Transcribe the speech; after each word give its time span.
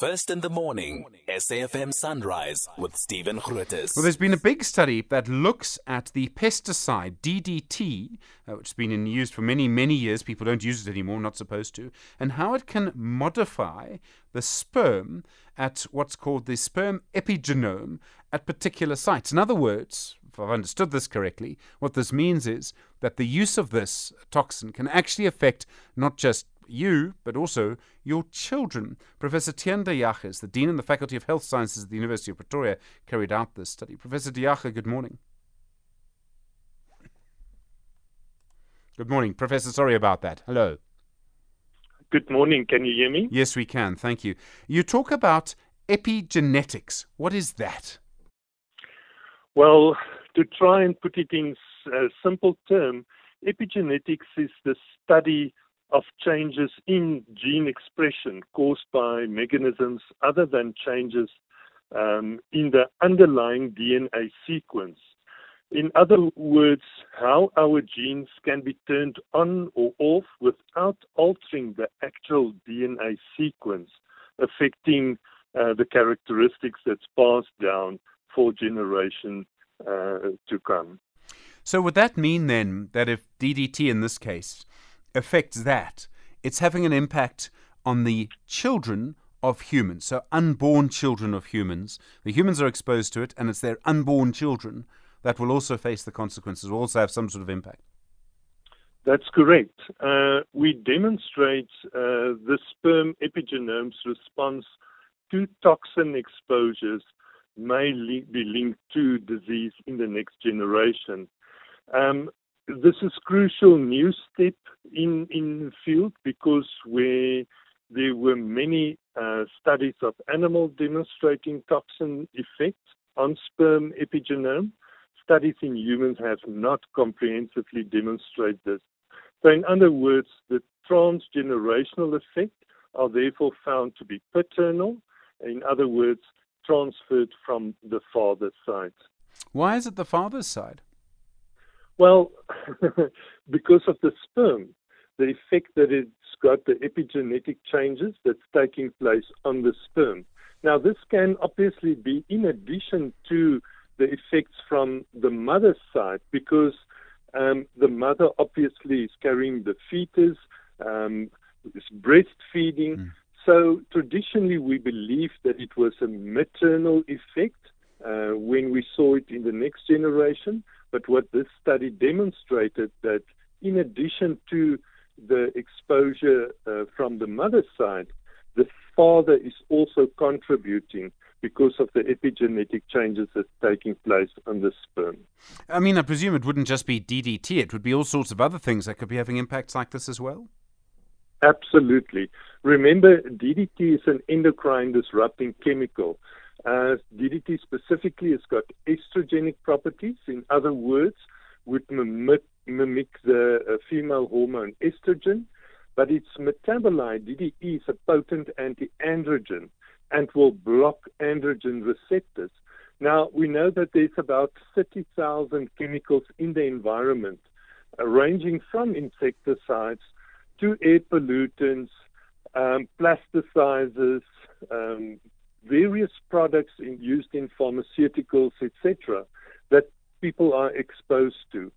First 0.00 0.30
in 0.30 0.40
the 0.40 0.48
morning, 0.48 1.04
SAFM 1.28 1.92
Sunrise 1.92 2.66
with 2.78 2.96
Stephen 2.96 3.38
Grootes. 3.38 3.94
Well, 3.94 4.02
there's 4.02 4.16
been 4.16 4.32
a 4.32 4.38
big 4.38 4.64
study 4.64 5.04
that 5.10 5.28
looks 5.28 5.78
at 5.86 6.06
the 6.14 6.28
pesticide 6.28 7.16
DDT, 7.22 8.16
uh, 8.48 8.56
which 8.56 8.68
has 8.68 8.72
been 8.72 8.92
in 8.92 9.04
use 9.04 9.30
for 9.30 9.42
many, 9.42 9.68
many 9.68 9.92
years. 9.92 10.22
People 10.22 10.46
don't 10.46 10.64
use 10.64 10.86
it 10.86 10.90
anymore, 10.90 11.20
not 11.20 11.36
supposed 11.36 11.74
to, 11.74 11.92
and 12.18 12.32
how 12.32 12.54
it 12.54 12.66
can 12.66 12.92
modify 12.94 13.98
the 14.32 14.40
sperm 14.40 15.22
at 15.58 15.82
what's 15.90 16.16
called 16.16 16.46
the 16.46 16.56
sperm 16.56 17.02
epigenome 17.14 17.98
at 18.32 18.46
particular 18.46 18.96
sites. 18.96 19.32
In 19.32 19.38
other 19.38 19.54
words, 19.54 20.16
if 20.32 20.40
I've 20.40 20.48
understood 20.48 20.92
this 20.92 21.08
correctly, 21.08 21.58
what 21.78 21.92
this 21.92 22.10
means 22.10 22.46
is 22.46 22.72
that 23.00 23.18
the 23.18 23.26
use 23.26 23.58
of 23.58 23.68
this 23.68 24.14
toxin 24.30 24.72
can 24.72 24.88
actually 24.88 25.26
affect 25.26 25.66
not 25.94 26.16
just 26.16 26.46
you, 26.70 27.14
but 27.24 27.36
also 27.36 27.76
your 28.04 28.24
children. 28.30 28.96
Professor 29.18 29.52
de 29.52 29.94
Jager, 29.94 30.30
the 30.40 30.46
Dean 30.46 30.68
in 30.68 30.76
the 30.76 30.82
Faculty 30.82 31.16
of 31.16 31.24
Health 31.24 31.44
Sciences 31.44 31.84
at 31.84 31.90
the 31.90 31.96
University 31.96 32.30
of 32.30 32.36
Pretoria, 32.36 32.76
carried 33.06 33.32
out 33.32 33.54
this 33.54 33.70
study. 33.70 33.96
Professor 33.96 34.30
de 34.30 34.42
Jager, 34.42 34.70
good 34.70 34.86
morning. 34.86 35.18
Good 38.96 39.08
morning. 39.08 39.34
Professor, 39.34 39.70
sorry 39.70 39.94
about 39.94 40.20
that. 40.22 40.42
Hello. 40.46 40.76
Good 42.10 42.28
morning. 42.28 42.66
Can 42.68 42.84
you 42.84 42.94
hear 42.94 43.10
me? 43.10 43.28
Yes, 43.30 43.56
we 43.56 43.64
can. 43.64 43.96
Thank 43.96 44.24
you. 44.24 44.34
You 44.66 44.82
talk 44.82 45.10
about 45.10 45.54
epigenetics. 45.88 47.06
What 47.16 47.32
is 47.32 47.54
that? 47.54 47.98
Well, 49.54 49.96
to 50.34 50.44
try 50.44 50.84
and 50.84 51.00
put 51.00 51.16
it 51.16 51.28
in 51.32 51.54
a 51.86 52.08
simple 52.22 52.58
term, 52.68 53.06
epigenetics 53.46 54.26
is 54.36 54.50
the 54.64 54.74
study 55.02 55.54
of 55.92 56.04
changes 56.24 56.70
in 56.86 57.24
gene 57.34 57.66
expression 57.66 58.42
caused 58.52 58.86
by 58.92 59.26
mechanisms 59.26 60.02
other 60.22 60.46
than 60.46 60.74
changes 60.84 61.28
um, 61.94 62.40
in 62.52 62.70
the 62.70 62.84
underlying 63.02 63.70
DNA 63.72 64.30
sequence. 64.46 64.98
In 65.72 65.90
other 65.94 66.18
words, 66.34 66.82
how 67.16 67.50
our 67.56 67.80
genes 67.80 68.28
can 68.44 68.60
be 68.60 68.76
turned 68.88 69.16
on 69.32 69.70
or 69.74 69.92
off 69.98 70.24
without 70.40 70.96
altering 71.14 71.74
the 71.76 71.88
actual 72.02 72.52
DNA 72.68 73.16
sequence, 73.38 73.90
affecting 74.40 75.16
uh, 75.58 75.74
the 75.74 75.84
characteristics 75.84 76.80
that's 76.84 77.06
passed 77.16 77.54
down 77.62 78.00
for 78.34 78.52
generation 78.52 79.46
uh, 79.86 80.18
to 80.48 80.58
come. 80.66 80.98
So, 81.62 81.80
would 81.82 81.94
that 81.94 82.16
mean 82.16 82.46
then 82.46 82.88
that 82.92 83.08
if 83.08 83.28
DDT 83.38 83.88
in 83.90 84.00
this 84.00 84.18
case 84.18 84.64
affects 85.14 85.62
that, 85.62 86.06
it's 86.42 86.60
having 86.60 86.86
an 86.86 86.92
impact 86.92 87.50
on 87.84 88.04
the 88.04 88.28
children 88.46 89.16
of 89.42 89.60
humans, 89.62 90.04
so 90.04 90.22
unborn 90.30 90.88
children 90.88 91.32
of 91.34 91.46
humans. 91.46 91.98
The 92.24 92.32
humans 92.32 92.60
are 92.60 92.66
exposed 92.66 93.12
to 93.14 93.22
it, 93.22 93.34
and 93.36 93.48
it's 93.48 93.60
their 93.60 93.78
unborn 93.84 94.32
children 94.32 94.84
that 95.22 95.38
will 95.38 95.50
also 95.50 95.76
face 95.76 96.02
the 96.02 96.12
consequences, 96.12 96.70
will 96.70 96.80
also 96.80 97.00
have 97.00 97.10
some 97.10 97.28
sort 97.28 97.42
of 97.42 97.50
impact. 97.50 97.82
That's 99.04 99.28
correct. 99.34 99.80
Uh, 100.00 100.40
we 100.52 100.74
demonstrate 100.74 101.70
uh, 101.86 102.36
the 102.46 102.58
sperm 102.70 103.14
epigenome's 103.22 103.96
response 104.04 104.66
to 105.30 105.46
toxin 105.62 106.14
exposures 106.14 107.02
may 107.56 107.92
li- 107.94 108.26
be 108.30 108.44
linked 108.44 108.78
to 108.92 109.18
disease 109.18 109.72
in 109.86 109.96
the 109.96 110.06
next 110.06 110.34
generation. 110.42 111.28
Um, 111.94 112.30
this 112.82 112.94
is 113.02 113.12
crucial 113.24 113.78
new 113.78 114.12
step 114.32 114.54
in 114.92 115.26
in 115.30 115.66
the 115.66 115.72
field 115.84 116.12
because 116.24 116.68
where 116.86 117.44
there 117.90 118.14
were 118.14 118.36
many 118.36 118.98
uh, 119.20 119.44
studies 119.60 119.94
of 120.02 120.14
animals 120.32 120.72
demonstrating 120.78 121.62
toxin 121.68 122.28
effects 122.34 122.88
on 123.16 123.36
sperm 123.46 123.92
epigenome. 124.00 124.70
Studies 125.24 125.56
in 125.62 125.76
humans 125.76 126.18
have 126.20 126.38
not 126.46 126.80
comprehensively 126.94 127.82
demonstrated 127.82 128.60
this. 128.64 128.80
So, 129.42 129.50
in 129.50 129.64
other 129.64 129.90
words, 129.90 130.28
the 130.48 130.62
transgenerational 130.90 132.18
effect 132.20 132.52
are 132.94 133.08
therefore 133.08 133.52
found 133.64 133.92
to 133.98 134.04
be 134.04 134.20
paternal. 134.32 134.96
In 135.44 135.62
other 135.68 135.88
words, 135.88 136.20
transferred 136.64 137.30
from 137.44 137.74
the 137.88 138.00
father's 138.12 138.52
side. 138.66 138.92
Why 139.52 139.76
is 139.76 139.86
it 139.86 139.96
the 139.96 140.04
father's 140.04 140.46
side? 140.46 140.82
Well, 142.00 142.30
because 143.50 143.82
of 143.86 143.98
the 144.02 144.12
sperm, 144.24 144.70
the 145.18 145.34
effect 145.34 145.74
that 145.76 145.92
it's 145.92 146.08
got, 146.42 146.64
the 146.64 146.76
epigenetic 146.76 147.58
changes 147.70 148.14
that's 148.24 148.38
taking 148.56 148.90
place 148.98 149.26
on 149.44 149.60
the 149.60 149.74
sperm. 149.84 150.24
Now, 150.62 150.78
this 150.78 150.96
can 151.10 151.36
obviously 151.42 151.92
be 151.92 152.24
in 152.30 152.46
addition 152.46 153.12
to 153.28 153.60
the 153.98 154.04
effects 154.04 154.56
from 154.66 155.04
the 155.12 155.28
mother's 155.28 155.76
side, 155.92 156.20
because 156.30 156.72
um, 157.38 157.66
the 157.76 157.88
mother 157.88 158.30
obviously 158.38 159.04
is 159.04 159.10
carrying 159.20 159.62
the 159.64 159.74
fetus, 159.90 160.38
um, 160.86 161.30
is 161.74 161.84
breastfeeding. 162.00 162.96
Mm. 162.96 163.10
So 163.44 163.82
traditionally, 163.92 164.56
we 164.56 164.78
believe 164.78 165.32
that 165.44 165.60
it 165.60 165.76
was 165.76 165.92
a 166.00 166.06
maternal 166.06 167.02
effect 167.08 167.60
uh, 168.02 168.38
when 168.38 168.70
we 168.70 168.86
saw 168.96 169.16
it 169.16 169.26
in 169.28 169.44
the 169.44 169.52
next 169.52 169.86
generation. 169.86 170.64
But 170.90 171.08
what 171.08 171.30
this 171.32 171.46
study 171.60 171.90
demonstrated 171.90 172.90
that 173.02 173.22
in 173.62 173.78
addition 173.78 174.38
to 174.50 174.78
the 175.28 175.52
exposure 175.54 176.54
uh, 176.66 176.84
from 176.96 177.18
the 177.18 177.26
mother's 177.26 177.66
side, 177.76 178.08
the 178.56 178.66
father 178.96 179.34
is 179.34 179.52
also 179.68 180.06
contributing 180.16 181.12
because 181.40 181.74
of 181.78 181.88
the 181.94 182.00
epigenetic 182.00 182.82
changes 182.92 183.28
that's 183.34 183.48
taking 183.62 183.94
place 184.04 184.28
on 184.46 184.60
the 184.60 184.72
sperm. 184.82 185.16
I 185.68 185.80
mean, 185.80 185.96
I 185.96 186.02
presume 186.02 186.34
it 186.34 186.44
wouldn't 186.44 186.66
just 186.66 186.86
be 186.86 187.00
DDT, 187.00 187.58
it 187.58 187.72
would 187.72 187.82
be 187.82 187.94
all 187.94 188.04
sorts 188.04 188.30
of 188.30 188.40
other 188.40 188.58
things 188.58 188.86
that 188.86 188.98
could 188.98 189.08
be 189.08 189.16
having 189.16 189.36
impacts 189.36 189.74
like 189.74 189.90
this 189.90 190.08
as 190.08 190.20
well? 190.20 190.48
Absolutely. 191.42 192.30
Remember, 192.62 193.22
DDT 193.22 193.94
is 193.94 194.00
an 194.06 194.20
endocrine 194.28 194.92
disrupting 194.92 195.54
chemical. 195.64 196.18
Uh, 196.64 196.96
DDT 197.16 197.58
specifically 197.60 198.32
has 198.32 198.40
got 198.50 198.64
estrogenic 198.86 199.54
properties. 199.62 200.16
In 200.26 200.44
other 200.50 200.72
words, 200.72 201.16
would 201.64 201.90
mimic, 201.90 202.42
mimic 202.66 203.08
the 203.24 203.60
uh, 203.68 203.76
female 203.88 204.26
hormone 204.26 204.74
estrogen, 204.82 205.44
but 205.96 206.10
its 206.10 206.26
metabolite, 206.38 207.26
DDE, 207.26 207.76
is 207.76 207.82
a 207.88 207.94
potent 208.06 208.48
anti-androgen 208.58 209.68
and 210.10 210.28
will 210.34 210.52
block 210.52 210.98
androgen 211.20 211.82
receptors. 211.82 212.50
Now, 213.00 213.30
we 213.32 213.48
know 213.48 213.70
that 213.70 213.92
there's 213.94 214.10
about 214.18 214.52
30,000 214.74 215.70
chemicals 215.78 216.24
in 216.38 216.52
the 216.52 216.64
environment, 216.64 217.40
uh, 217.98 218.06
ranging 218.06 218.60
from 218.70 218.94
insecticides 218.94 220.02
to 220.60 220.76
air 220.82 221.00
pollutants, 221.00 221.88
um, 222.54 222.88
plasticizers, 223.00 224.22
um, 224.70 225.18
various 225.64 226.10
products 226.28 226.72
in, 226.78 226.98
used 227.00 227.34
in 227.34 227.48
pharmaceuticals, 227.58 228.52
etc., 228.62 229.24
that 229.70 229.90
people 230.20 230.52
are 230.52 230.70
exposed 230.70 231.36
to. 231.52 231.70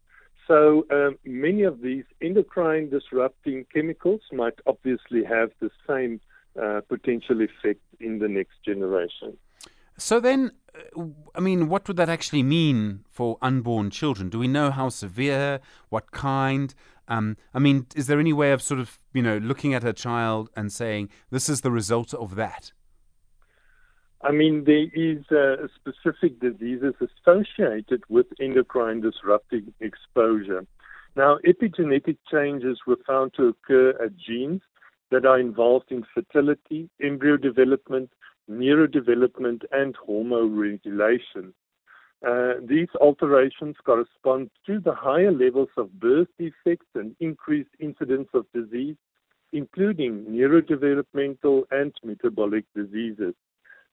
So 0.48 0.86
um, 0.92 1.18
many 1.26 1.64
of 1.64 1.82
these 1.82 2.04
endocrine 2.22 2.90
disrupting 2.90 3.66
chemicals 3.74 4.22
might 4.32 4.60
obviously 4.68 5.24
have 5.24 5.52
the 5.60 5.70
same 5.88 6.20
uh, 6.62 6.82
potential 6.88 7.42
effect 7.42 7.80
in 8.00 8.20
the 8.20 8.28
next 8.28 8.56
generation. 8.66 9.38
So 9.98 10.20
then, 10.20 10.52
uh, 10.76 11.06
I 11.36 11.40
mean, 11.40 11.70
what 11.70 11.88
would 11.88 11.98
that 11.98 12.10
actually 12.10 12.44
mean 12.44 13.06
for 13.10 13.38
unborn 13.42 13.90
children? 13.90 14.30
Do 14.30 14.40
we 14.40 14.48
know 14.48 14.72
how 14.72 14.90
severe? 14.90 15.60
What 15.90 16.12
kind? 16.12 16.74
Um, 17.08 17.38
I 17.54 17.60
mean, 17.60 17.86
is 17.96 18.08
there 18.08 18.20
any 18.20 18.34
way 18.34 18.52
of 18.52 18.62
sort 18.62 18.80
of 18.80 19.00
you 19.14 19.22
know 19.22 19.38
looking 19.38 19.74
at 19.74 19.84
a 19.84 19.94
child 19.94 20.50
and 20.56 20.72
saying 20.72 21.10
this 21.30 21.48
is 21.48 21.62
the 21.62 21.72
result 21.72 22.14
of 22.14 22.36
that? 22.36 22.72
I 24.24 24.32
mean, 24.32 24.64
there 24.64 24.88
is 24.94 25.20
uh, 25.32 25.68
specific 25.76 26.40
diseases 26.40 26.94
associated 27.02 28.04
with 28.08 28.28
endocrine 28.40 29.02
disrupting 29.02 29.74
exposure. 29.82 30.66
Now, 31.18 31.40
epigenetic 31.46 32.18
changes 32.32 32.80
were 32.88 33.00
found 33.06 33.34
to 33.34 33.50
occur 33.50 33.90
at 34.02 34.16
genes 34.16 34.62
that 35.12 35.26
are 35.26 35.40
involved 35.40 35.92
in 35.92 36.06
fertility, 36.14 36.90
embryo 37.02 37.36
development, 37.36 38.12
neurodevelopment, 38.50 39.64
and 39.74 39.94
hormone 39.98 40.58
regulation. 40.58 41.54
Uh, 42.26 42.54
these 42.64 42.88
alterations 43.02 43.76
correspond 43.84 44.50
to 44.66 44.80
the 44.80 44.94
higher 44.94 45.34
levels 45.34 45.70
of 45.76 46.00
birth 46.00 46.30
defects 46.40 46.88
and 46.96 47.14
increased 47.20 47.70
incidence 47.82 48.30
of 48.34 48.46
disease, 48.54 48.96
including 49.52 50.24
neurodevelopmental 50.30 51.64
and 51.72 51.94
metabolic 52.06 52.64
diseases 52.74 53.36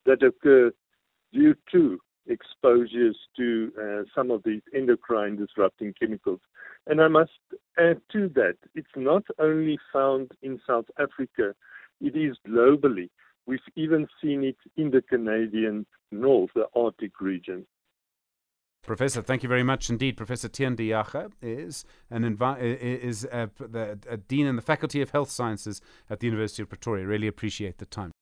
that 0.06 0.22
occur 0.22 0.72
due 1.32 1.54
to 1.72 1.98
exposures 2.26 3.16
to 3.36 3.72
uh, 3.80 4.02
some 4.14 4.30
of 4.30 4.42
these 4.44 4.62
endocrine 4.74 5.36
disrupting 5.36 5.94
chemicals. 5.98 6.40
And 6.86 7.00
I 7.00 7.08
must 7.08 7.30
add 7.78 8.00
to 8.12 8.28
that, 8.34 8.56
it's 8.74 8.88
not 8.96 9.24
only 9.38 9.78
found 9.92 10.32
in 10.42 10.60
South 10.66 10.86
Africa, 10.98 11.54
it 12.00 12.16
is 12.16 12.36
globally. 12.48 13.10
We've 13.46 13.58
even 13.76 14.06
seen 14.22 14.44
it 14.44 14.56
in 14.76 14.90
the 14.90 15.02
Canadian 15.02 15.86
north, 16.12 16.50
the 16.54 16.66
Arctic 16.74 17.20
region. 17.20 17.66
Professor, 18.82 19.20
thank 19.20 19.42
you 19.42 19.48
very 19.48 19.62
much 19.62 19.90
indeed. 19.90 20.16
Professor 20.16 20.48
Tiaan 20.48 20.74
de 20.74 20.88
Jager 20.88 21.28
is 21.42 21.84
an 22.10 22.22
envi- 22.22 22.78
is 22.80 23.24
a, 23.24 23.50
the, 23.58 23.98
a 24.08 24.16
dean 24.16 24.46
in 24.46 24.56
the 24.56 24.62
Faculty 24.62 25.02
of 25.02 25.10
Health 25.10 25.30
Sciences 25.30 25.82
at 26.08 26.20
the 26.20 26.26
University 26.26 26.62
of 26.62 26.68
Pretoria. 26.68 27.06
Really 27.06 27.26
appreciate 27.26 27.78
the 27.78 27.84
time. 27.84 28.12